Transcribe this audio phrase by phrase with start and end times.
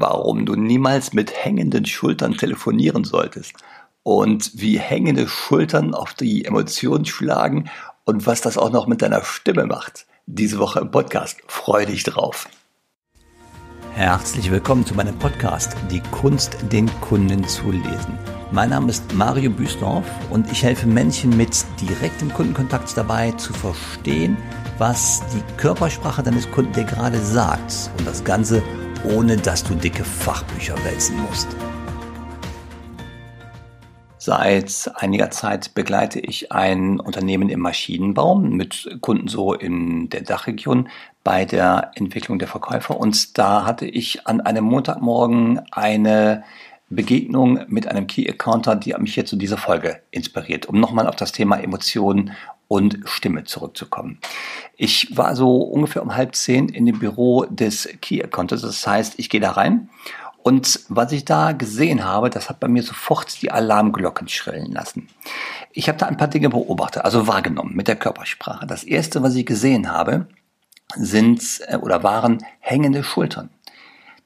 [0.00, 3.52] warum du niemals mit hängenden Schultern telefonieren solltest
[4.02, 7.68] und wie hängende Schultern auf die Emotionen schlagen
[8.04, 10.06] und was das auch noch mit deiner Stimme macht.
[10.26, 11.38] Diese Woche im Podcast.
[11.46, 12.48] Freu dich drauf.
[13.92, 18.18] Herzlich willkommen zu meinem Podcast Die Kunst, den Kunden zu lesen.
[18.52, 24.36] Mein Name ist Mario Büsdorf und ich helfe Menschen mit direktem Kundenkontakt dabei zu verstehen,
[24.78, 28.62] was die Körpersprache deines Kunden dir gerade sagt und das Ganze
[29.04, 31.48] ohne dass du dicke Fachbücher wälzen musst.
[34.18, 40.90] Seit einiger Zeit begleite ich ein Unternehmen im Maschinenbau mit Kunden so in der Dachregion
[41.24, 43.00] bei der Entwicklung der Verkäufer.
[43.00, 46.44] Und da hatte ich an einem Montagmorgen eine
[46.90, 51.16] Begegnung mit einem Key Accounter, die mich hier zu dieser Folge inspiriert, um nochmal auf
[51.16, 52.32] das Thema Emotionen
[52.70, 54.20] und Stimme zurückzukommen.
[54.76, 58.62] Ich war so ungefähr um halb zehn in dem Büro des Key Accounters.
[58.62, 59.88] Das heißt, ich gehe da rein
[60.44, 65.08] und was ich da gesehen habe, das hat bei mir sofort die Alarmglocken schrillen lassen.
[65.72, 68.68] Ich habe da ein paar Dinge beobachtet, also wahrgenommen mit der Körpersprache.
[68.68, 70.28] Das erste, was ich gesehen habe,
[70.94, 73.50] sind äh, oder waren hängende Schultern.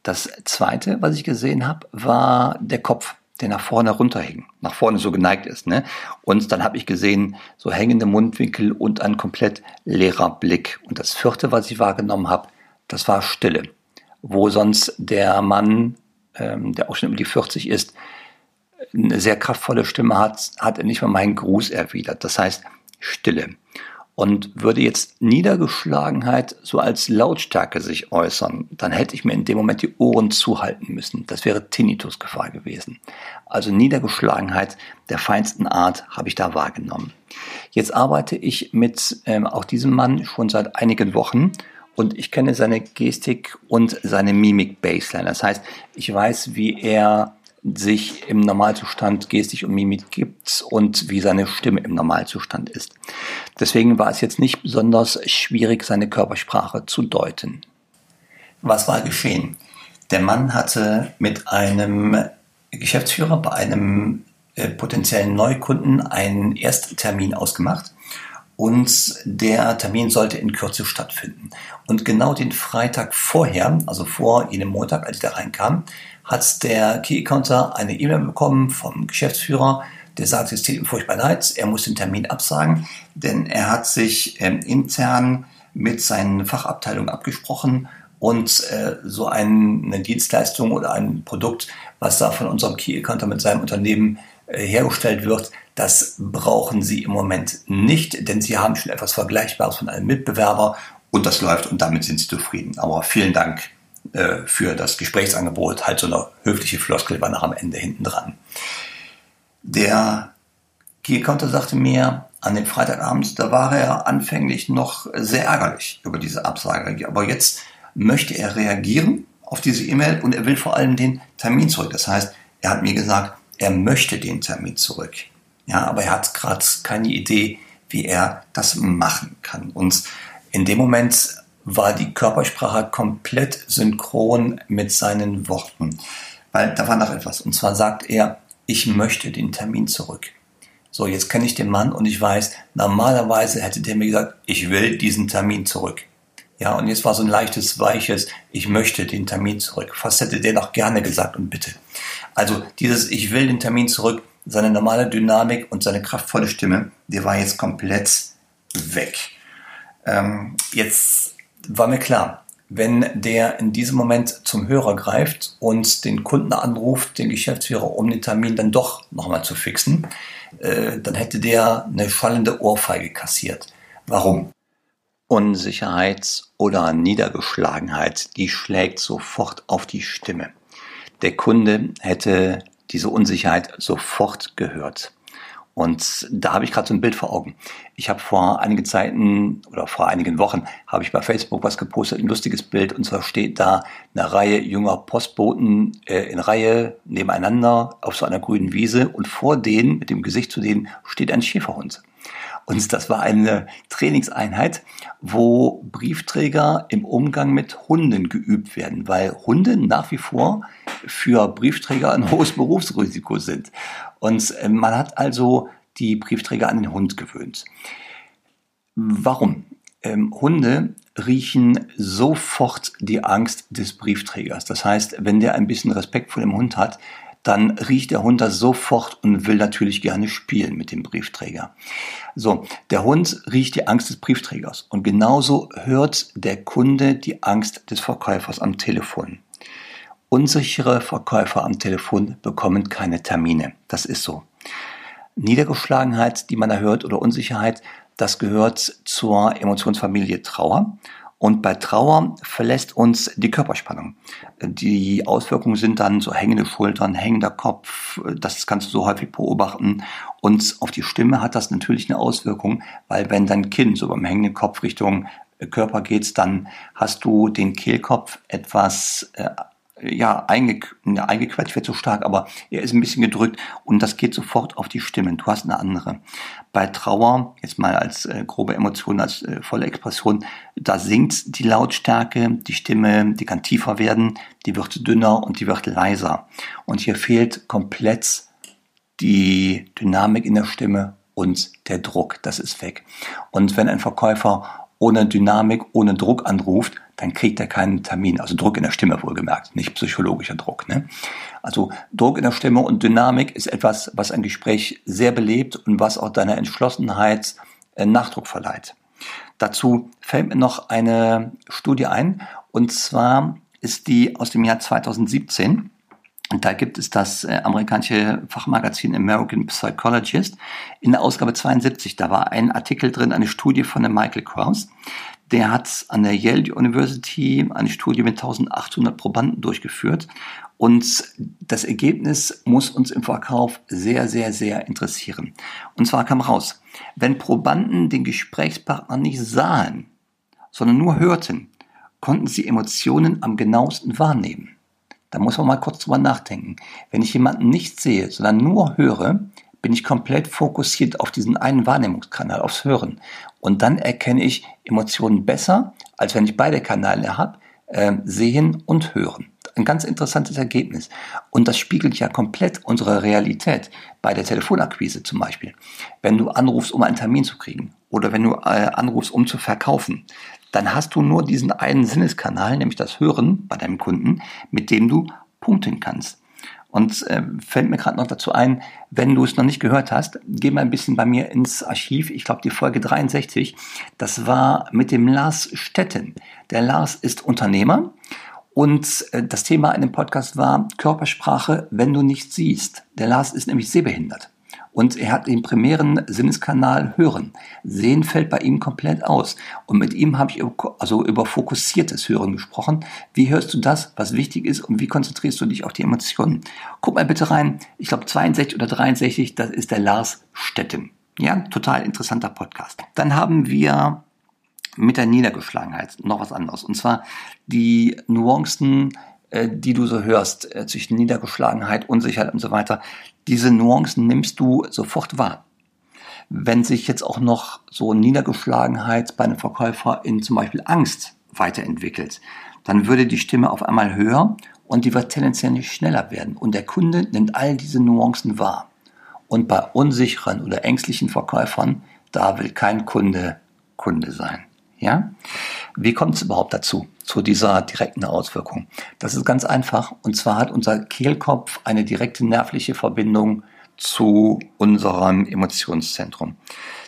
[0.03, 4.99] Das zweite, was ich gesehen habe, war der Kopf, der nach vorne runterhing, nach vorne
[4.99, 5.67] so geneigt ist.
[5.67, 5.85] Ne?
[6.23, 10.81] Und dann habe ich gesehen, so hängende Mundwinkel und ein komplett leerer Blick.
[10.85, 12.49] Und das vierte, was ich wahrgenommen habe,
[12.87, 13.65] das war Stille.
[14.23, 15.97] Wo sonst der Mann,
[16.37, 17.95] ähm, der auch schon über die 40 ist,
[18.95, 22.23] eine sehr kraftvolle Stimme hat, hat er nicht mal meinen Gruß erwidert.
[22.23, 22.63] Das heißt
[23.01, 23.57] Stille
[24.15, 29.57] und würde jetzt Niedergeschlagenheit so als Lautstärke sich äußern, dann hätte ich mir in dem
[29.57, 31.25] Moment die Ohren zuhalten müssen.
[31.27, 33.01] Das wäre Tinnitusgefahr gewesen.
[33.47, 34.77] Also Niedergeschlagenheit
[35.09, 37.13] der feinsten Art habe ich da wahrgenommen.
[37.73, 41.51] Jetzt arbeite ich mit ähm, auch diesem Mann schon seit einigen Wochen
[41.97, 45.29] und ich kenne seine Gestik und seine Mimik-Baseline.
[45.29, 45.63] Das heißt,
[45.95, 51.81] ich weiß, wie er sich im Normalzustand Gestik und Mimik gibt und wie seine Stimme
[51.81, 52.93] im Normalzustand ist.
[53.59, 57.63] Deswegen war es jetzt nicht besonders schwierig, seine Körpersprache zu deuten.
[58.61, 59.57] Was war geschehen?
[60.11, 62.29] Der Mann hatte mit einem
[62.71, 64.25] Geschäftsführer bei einem
[64.57, 67.95] äh, potenziellen Neukunden einen Ersttermin ausgemacht
[68.57, 71.51] und der Termin sollte in Kürze stattfinden.
[71.87, 75.85] Und genau den Freitag vorher, also vor jenem Montag, als ich da reinkam,
[76.25, 79.85] hat der Key Accounter eine E-Mail bekommen vom Geschäftsführer,
[80.17, 83.87] der sagt, es tut ihm furchtbar leid, er muss den Termin absagen, denn er hat
[83.87, 87.89] sich ähm, intern mit seinen Fachabteilungen abgesprochen
[88.21, 91.69] und äh, so ein, eine Dienstleistung oder ein Produkt,
[91.99, 97.03] was da von unserem Key Accounter mit seinem Unternehmen äh, hergestellt wird, das brauchen sie
[97.03, 100.77] im Moment nicht, denn sie haben schon etwas Vergleichbares von einem Mitbewerber
[101.11, 102.79] und das läuft und damit sind sie zufrieden.
[102.79, 103.71] Aber vielen Dank
[104.15, 108.39] äh, für das Gesprächsangebot, halt so eine höfliche Floskel war nach am Ende hinten dran.
[109.63, 110.33] Der
[111.03, 116.45] Key-Counter sagte mir, an dem Freitagabend, da war er anfänglich noch sehr ärgerlich über diese
[116.45, 117.09] Absage.
[117.09, 117.63] Aber jetzt
[117.95, 121.91] möchte er reagieren auf diese E-Mail und er will vor allem den Termin zurück.
[121.91, 125.15] Das heißt, er hat mir gesagt, er möchte den Termin zurück.
[125.67, 127.59] Ja, aber er hat gerade keine Idee,
[127.89, 129.71] wie er das machen kann.
[129.71, 130.05] Und
[130.53, 135.99] in dem Moment war die Körpersprache komplett synchron mit seinen Worten.
[136.53, 137.41] Weil da war noch etwas.
[137.41, 140.27] Und zwar sagt er, ich möchte den Termin zurück.
[140.91, 144.71] So, jetzt kenne ich den Mann und ich weiß, normalerweise hätte der mir gesagt, ich
[144.71, 146.03] will diesen Termin zurück.
[146.61, 149.97] Ja, und jetzt war so ein leichtes, weiches, ich möchte den Termin zurück.
[149.97, 151.73] Fast hätte der noch gerne gesagt und bitte.
[152.35, 157.25] Also dieses, ich will den Termin zurück, seine normale Dynamik und seine kraftvolle Stimme, die
[157.25, 158.11] war jetzt komplett
[158.73, 159.19] weg.
[160.07, 161.34] Ähm, jetzt
[161.69, 167.19] war mir klar, wenn der in diesem Moment zum Hörer greift und den Kunden anruft,
[167.19, 170.07] den Geschäftsführer, um den Termin dann doch nochmal zu fixen,
[170.59, 173.67] äh, dann hätte der eine schallende Ohrfeige kassiert.
[174.07, 174.51] Warum?
[175.27, 180.51] Unsicherheit oder Niedergeschlagenheit, die schlägt sofort auf die Stimme.
[181.23, 185.13] Der Kunde hätte diese Unsicherheit sofort gehört.
[185.75, 187.57] Und da habe ich gerade so ein Bild vor Augen.
[187.97, 192.21] Ich habe vor einigen Zeiten oder vor einigen Wochen habe ich bei Facebook was gepostet,
[192.21, 192.93] ein lustiges Bild.
[192.93, 193.83] Und zwar steht da
[194.15, 199.57] eine Reihe junger Postboten äh, in Reihe nebeneinander auf so einer grünen Wiese und vor
[199.57, 202.03] denen, mit dem Gesicht zu denen, steht ein Schäferhund.
[202.67, 204.83] Und das war eine Trainingseinheit,
[205.21, 210.63] wo Briefträger im Umgang mit Hunden geübt werden, weil Hunde nach wie vor
[211.07, 213.71] für Briefträger ein hohes Berufsrisiko sind.
[214.19, 215.69] Und äh, man hat also
[215.99, 217.65] die Briefträger an den Hund gewöhnt.
[218.97, 219.65] Warum?
[220.03, 224.65] Ähm, Hunde riechen sofort die Angst des Briefträgers.
[224.65, 226.99] Das heißt, wenn der ein bisschen Respekt vor dem Hund hat,
[227.45, 231.75] dann riecht der Hund das sofort und will natürlich gerne spielen mit dem Briefträger.
[232.35, 237.91] So, der Hund riecht die Angst des Briefträgers und genauso hört der Kunde die Angst
[237.91, 239.39] des Verkäufers am Telefon.
[240.31, 243.75] Unsichere Verkäufer am Telefon bekommen keine Termine.
[243.87, 244.43] Das ist so.
[245.37, 247.83] Niedergeschlagenheit, die man erhört oder Unsicherheit,
[248.17, 250.97] das gehört zur Emotionsfamilie Trauer.
[251.45, 254.17] Und bei Trauer verlässt uns die Körperspannung.
[254.63, 258.19] Die Auswirkungen sind dann so hängende Schultern, hängender Kopf.
[258.39, 260.03] Das kannst du so häufig beobachten.
[260.41, 264.25] Und auf die Stimme hat das natürlich eine Auswirkung, weil wenn dein Kinn so beim
[264.25, 265.27] hängenden Kopf Richtung
[265.71, 269.51] Körper geht, dann hast du den Kehlkopf etwas äh,
[270.05, 274.35] ja, einge, eingequetscht wird so stark, aber er ist ein bisschen gedrückt und das geht
[274.35, 275.37] sofort auf die Stimmen.
[275.37, 276.21] Du hast eine andere.
[276.73, 280.45] Bei Trauer, jetzt mal als äh, grobe Emotion, als äh, volle Expression,
[280.77, 285.67] da sinkt die Lautstärke, die Stimme, die kann tiefer werden, die wird dünner und die
[285.67, 286.49] wird leiser.
[286.85, 288.45] Und hier fehlt komplett
[289.21, 292.43] die Dynamik in der Stimme und der Druck.
[292.43, 293.05] Das ist weg.
[293.51, 298.41] Und wenn ein Verkäufer ohne Dynamik, ohne Druck anruft, dann kriegt er keinen Termin.
[298.41, 300.89] Also Druck in der Stimme wohlgemerkt, nicht psychologischer Druck.
[300.89, 301.09] Ne?
[301.63, 306.01] Also Druck in der Stimme und Dynamik ist etwas, was ein Gespräch sehr belebt und
[306.01, 307.55] was auch deiner Entschlossenheit
[307.95, 308.95] äh, Nachdruck verleiht.
[309.59, 312.43] Dazu fällt mir noch eine Studie ein,
[312.73, 315.91] und zwar ist die aus dem Jahr 2017.
[316.51, 320.57] Und da gibt es das äh, amerikanische Fachmagazin American Psychologist.
[321.01, 324.89] In der Ausgabe 72, da war ein Artikel drin, eine Studie von dem Michael Krauss.
[325.51, 330.29] Der hat an der Yale University eine Studie mit 1800 Probanden durchgeführt.
[330.77, 331.25] Und
[331.61, 335.55] das Ergebnis muss uns im Verkauf sehr, sehr, sehr interessieren.
[335.95, 336.83] Und zwar kam raus,
[337.17, 340.11] wenn Probanden den Gesprächspartner nicht sahen,
[340.71, 341.71] sondern nur hörten,
[342.21, 344.74] konnten sie Emotionen am genauesten wahrnehmen.
[345.35, 346.77] Da muss man mal kurz drüber nachdenken.
[347.11, 349.41] Wenn ich jemanden nicht sehe, sondern nur höre,
[349.83, 353.21] bin ich komplett fokussiert auf diesen einen Wahrnehmungskanal, aufs Hören.
[353.59, 357.59] Und dann erkenne ich Emotionen besser, als wenn ich beide Kanäle habe,
[357.89, 359.47] äh, sehen und hören.
[359.75, 361.09] Ein ganz interessantes Ergebnis.
[361.51, 363.91] Und das spiegelt ja komplett unsere Realität.
[364.23, 365.75] Bei der Telefonakquise zum Beispiel.
[366.23, 369.59] Wenn du anrufst, um einen Termin zu kriegen oder wenn du äh, anrufst, um zu
[369.59, 370.27] verkaufen,
[370.75, 375.09] dann hast du nur diesen einen Sinneskanal, nämlich das Hören bei deinem Kunden, mit dem
[375.09, 375.27] du
[375.61, 376.41] punkten kannst.
[376.89, 380.39] Und äh, fällt mir gerade noch dazu ein, wenn du es noch nicht gehört hast,
[380.47, 382.31] geh mal ein bisschen bei mir ins Archiv.
[382.31, 383.75] Ich glaube, die Folge 63,
[384.17, 386.35] das war mit dem Lars Stetten.
[386.71, 388.13] Der Lars ist Unternehmer
[388.75, 393.05] und äh, das Thema in dem Podcast war Körpersprache, wenn du nicht siehst.
[393.15, 394.51] Der Lars ist nämlich sehbehindert
[394.95, 397.53] und er hat den primären Sinneskanal Hören.
[397.83, 399.57] Sehen fällt bei ihm komplett aus.
[399.87, 400.63] Und mit ihm habe ich
[401.01, 403.05] also über fokussiertes Hören gesprochen.
[403.35, 406.61] Wie hörst du das, was wichtig ist und wie konzentrierst du dich auf die Emotionen?
[407.01, 407.81] Guck mal bitte rein.
[407.99, 411.11] Ich glaube 62 oder 63, das ist der Lars Stetten.
[411.41, 413.03] Ja, total interessanter Podcast.
[413.17, 414.23] Dann haben wir
[414.97, 416.85] mit der Niedergeschlagenheit noch was anderes.
[416.85, 417.25] Und zwar
[417.67, 419.11] die Nuancen
[419.55, 423.01] äh, die du so hörst, äh, zwischen Niedergeschlagenheit, Unsicherheit und so weiter,
[423.47, 425.65] diese Nuancen nimmst du sofort wahr.
[426.49, 432.41] Wenn sich jetzt auch noch so Niedergeschlagenheit bei einem Verkäufer in zum Beispiel Angst weiterentwickelt,
[432.83, 434.57] dann würde die Stimme auf einmal höher
[434.87, 436.57] und die wird tendenziell nicht schneller werden.
[436.57, 438.91] Und der Kunde nimmt all diese Nuancen wahr.
[439.47, 442.03] Und bei unsicheren oder ängstlichen Verkäufern,
[442.33, 443.61] da will kein Kunde
[443.97, 444.65] Kunde sein.
[445.05, 445.31] Ja?
[445.97, 448.87] Wie kommt es überhaupt dazu, zu dieser direkten Auswirkung?
[449.19, 450.15] Das ist ganz einfach.
[450.23, 453.63] Und zwar hat unser Kehlkopf eine direkte nervliche Verbindung
[453.97, 456.57] zu unserem Emotionszentrum.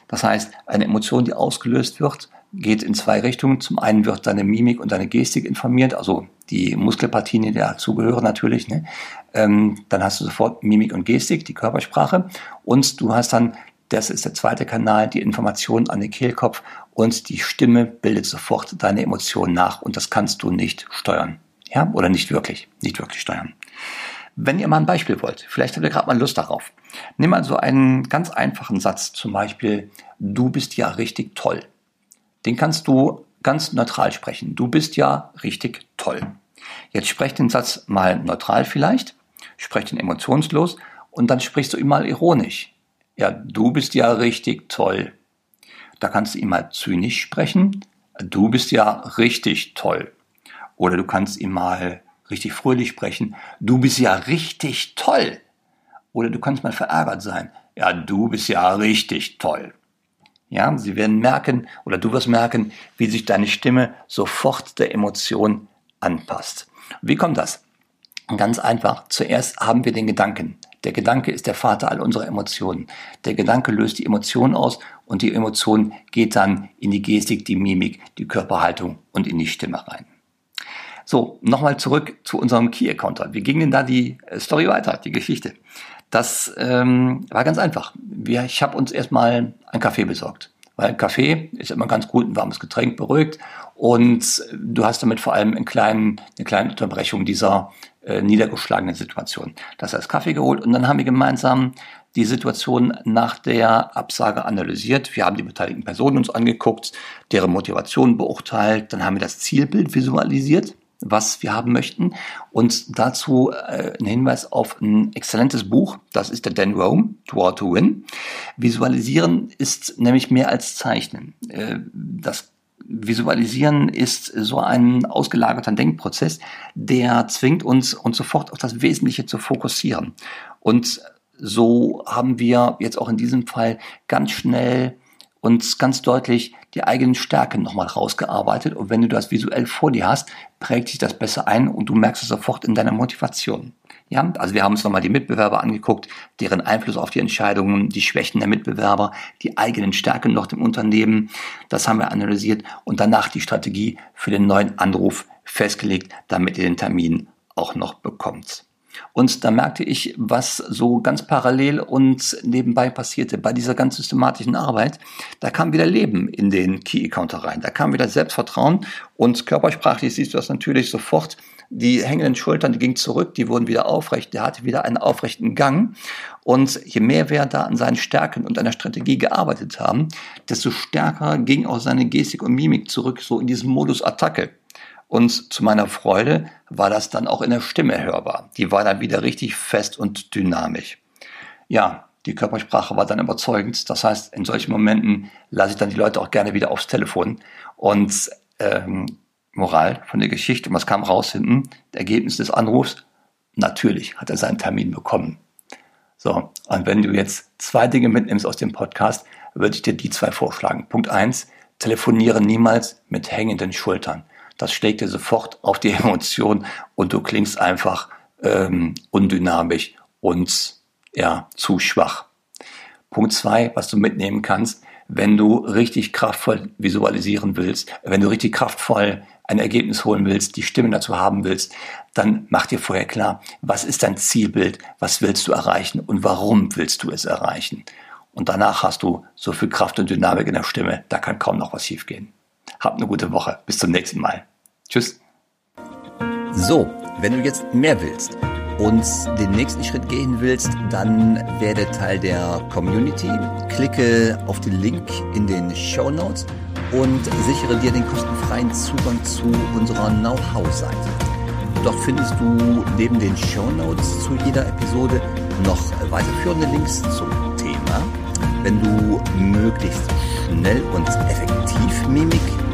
[0.09, 3.61] Das heißt, eine Emotion, die ausgelöst wird, geht in zwei Richtungen.
[3.61, 8.69] Zum einen wird deine Mimik und deine Gestik informiert, also die Muskelpartien, die dazugehören natürlich.
[8.69, 8.85] Ne?
[9.35, 12.29] Ähm, dann hast du sofort Mimik und Gestik, die Körpersprache.
[12.65, 13.57] Und du hast dann
[13.89, 16.63] das ist der zweite Kanal, die Information an den Kehlkopf
[16.97, 21.39] und die Stimme bildet sofort deine Emotionen nach und das kannst du nicht steuern.
[21.69, 23.53] Ja, oder nicht wirklich, nicht wirklich steuern.
[24.35, 26.73] Wenn ihr mal ein Beispiel wollt, vielleicht habt ihr gerade mal Lust darauf.
[27.19, 31.61] Nimm mal so einen ganz einfachen Satz, zum Beispiel, du bist ja richtig toll.
[32.47, 34.55] Den kannst du ganz neutral sprechen.
[34.55, 36.23] Du bist ja richtig toll.
[36.93, 39.15] Jetzt sprech den Satz mal neutral vielleicht,
[39.59, 40.79] sprech den emotionslos
[41.11, 42.73] und dann sprichst du ihn mal ironisch.
[43.17, 45.13] Ja, du bist ja richtig toll.
[46.01, 47.85] Da kannst du ihm mal zynisch sprechen.
[48.19, 50.13] Du bist ja richtig toll.
[50.77, 53.37] Oder du kannst ihm mal richtig fröhlich sprechen.
[53.61, 55.41] Du bist ja richtig toll.
[56.13, 57.51] Oder du kannst mal verärgert sein.
[57.77, 59.75] Ja, du bist ja richtig toll.
[60.49, 65.69] Ja, sie werden merken oder du wirst merken, wie sich deine Stimme sofort der Emotion
[66.01, 66.69] anpasst.
[67.03, 67.65] Wie kommt das?
[68.37, 69.09] Ganz einfach.
[69.09, 70.59] Zuerst haben wir den Gedanken.
[70.85, 72.87] Der Gedanke ist der Vater all unserer Emotionen.
[73.25, 77.57] Der Gedanke löst die Emotion aus und die Emotion geht dann in die Gestik, die
[77.57, 80.07] Mimik, die Körperhaltung und in die Stimme rein.
[81.05, 83.33] So, nochmal zurück zu unserem Key-Accounter.
[83.33, 85.55] Wie ging denn da die äh, Story weiter, die Geschichte?
[86.11, 87.95] Das ähm, war ganz einfach.
[87.97, 90.51] Wir, ich habe uns erstmal einen Kaffee besorgt.
[90.77, 93.39] Weil Kaffee ist immer ganz gut, ein warmes Getränk, beruhigt.
[93.75, 97.73] Und du hast damit vor allem einen kleinen, eine kleine Unterbrechung dieser
[98.07, 99.55] äh, niedergeschlagenen Situation.
[99.79, 101.73] Das heißt Kaffee geholt und dann haben wir gemeinsam
[102.15, 105.15] die Situation nach der Absage analysiert.
[105.17, 106.93] Wir haben die beteiligten Personen uns angeguckt,
[107.31, 108.93] deren Motivation beurteilt.
[108.93, 112.15] Dann haben wir das Zielbild visualisiert was wir haben möchten.
[112.51, 117.51] Und dazu äh, ein Hinweis auf ein exzellentes Buch, das ist der Dan Rome, To
[117.53, 118.05] to Win.
[118.57, 121.35] Visualisieren ist nämlich mehr als Zeichnen.
[121.49, 122.51] Äh, das
[122.89, 126.39] Visualisieren ist so ein ausgelagerter Denkprozess,
[126.75, 130.15] der zwingt uns, uns sofort auf das Wesentliche zu fokussieren.
[130.61, 131.01] Und
[131.39, 133.79] so haben wir jetzt auch in diesem Fall
[134.09, 134.99] ganz schnell
[135.41, 138.75] und ganz deutlich die eigenen Stärken nochmal rausgearbeitet.
[138.75, 140.29] Und wenn du das visuell vor dir hast,
[140.61, 143.73] prägt sich das besser ein und du merkst es sofort in deiner Motivation.
[144.09, 148.03] Ja, also wir haben uns nochmal die Mitbewerber angeguckt, deren Einfluss auf die Entscheidungen, die
[148.03, 149.13] Schwächen der Mitbewerber,
[149.43, 151.31] die eigenen Stärken noch im Unternehmen.
[151.69, 156.65] Das haben wir analysiert und danach die Strategie für den neuen Anruf festgelegt, damit ihr
[156.65, 158.66] den Termin auch noch bekommt.
[159.13, 164.57] Und da merkte ich, was so ganz parallel und nebenbei passierte bei dieser ganz systematischen
[164.57, 164.99] Arbeit.
[165.41, 167.61] Da kam wieder Leben in den Key-Accounter rein.
[167.61, 168.87] Da kam wieder Selbstvertrauen
[169.17, 171.37] und körpersprachlich siehst du das natürlich sofort.
[171.69, 175.57] Die hängenden Schultern, die gingen zurück, die wurden wieder aufrecht, der hatte wieder einen aufrechten
[175.57, 175.97] Gang.
[176.45, 180.09] Und je mehr wir da an seinen Stärken und einer Strategie gearbeitet haben,
[180.49, 184.51] desto stärker ging auch seine Gestik und Mimik zurück, so in diesem Modus Attacke.
[185.09, 188.51] Und zu meiner Freude war das dann auch in der Stimme hörbar.
[188.57, 190.99] Die war dann wieder richtig fest und dynamisch.
[191.69, 193.89] Ja, die Körpersprache war dann überzeugend.
[193.89, 197.41] Das heißt, in solchen Momenten lasse ich dann die Leute auch gerne wieder aufs Telefon.
[197.77, 199.07] Und ähm,
[199.53, 201.71] Moral von der Geschichte, und was kam raus hinten?
[201.93, 203.05] Das Ergebnis des Anrufs,
[203.55, 205.39] natürlich hat er seinen Termin bekommen.
[206.17, 210.11] So, und wenn du jetzt zwei Dinge mitnimmst aus dem Podcast, würde ich dir die
[210.11, 210.89] zwei vorschlagen.
[210.89, 211.49] Punkt eins,
[211.79, 214.25] telefoniere niemals mit hängenden Schultern
[214.59, 218.09] das schlägt dir sofort auf die Emotion und du klingst einfach
[218.43, 220.77] ähm, undynamisch und
[221.15, 222.27] ja, zu schwach.
[223.11, 228.53] Punkt zwei, was du mitnehmen kannst, wenn du richtig kraftvoll visualisieren willst, wenn du richtig
[228.53, 231.75] kraftvoll ein Ergebnis holen willst, die Stimme dazu haben willst,
[232.15, 236.75] dann mach dir vorher klar, was ist dein Zielbild, was willst du erreichen und warum
[236.75, 237.85] willst du es erreichen.
[238.33, 241.59] Und danach hast du so viel Kraft und Dynamik in der Stimme, da kann kaum
[241.59, 242.33] noch was schiefgehen.
[242.81, 243.59] Habt eine gute Woche.
[243.67, 244.45] Bis zum nächsten Mal.
[244.89, 245.21] Tschüss.
[246.53, 246.89] So,
[247.21, 248.37] wenn du jetzt mehr willst
[248.79, 249.05] und
[249.39, 253.31] den nächsten Schritt gehen willst, dann werde Teil der Community.
[253.69, 255.03] Klicke auf den Link
[255.35, 256.47] in den Show Notes
[256.93, 261.09] und sichere dir den kostenfreien Zugang zu unserer Know-how-Seite.
[261.85, 265.21] Dort findest du neben den Show Notes zu jeder Episode
[265.65, 268.03] noch weiterführende Links zum Thema.
[268.63, 270.11] Wenn du möglichst
[270.49, 272.41] schnell und effektiv Mimik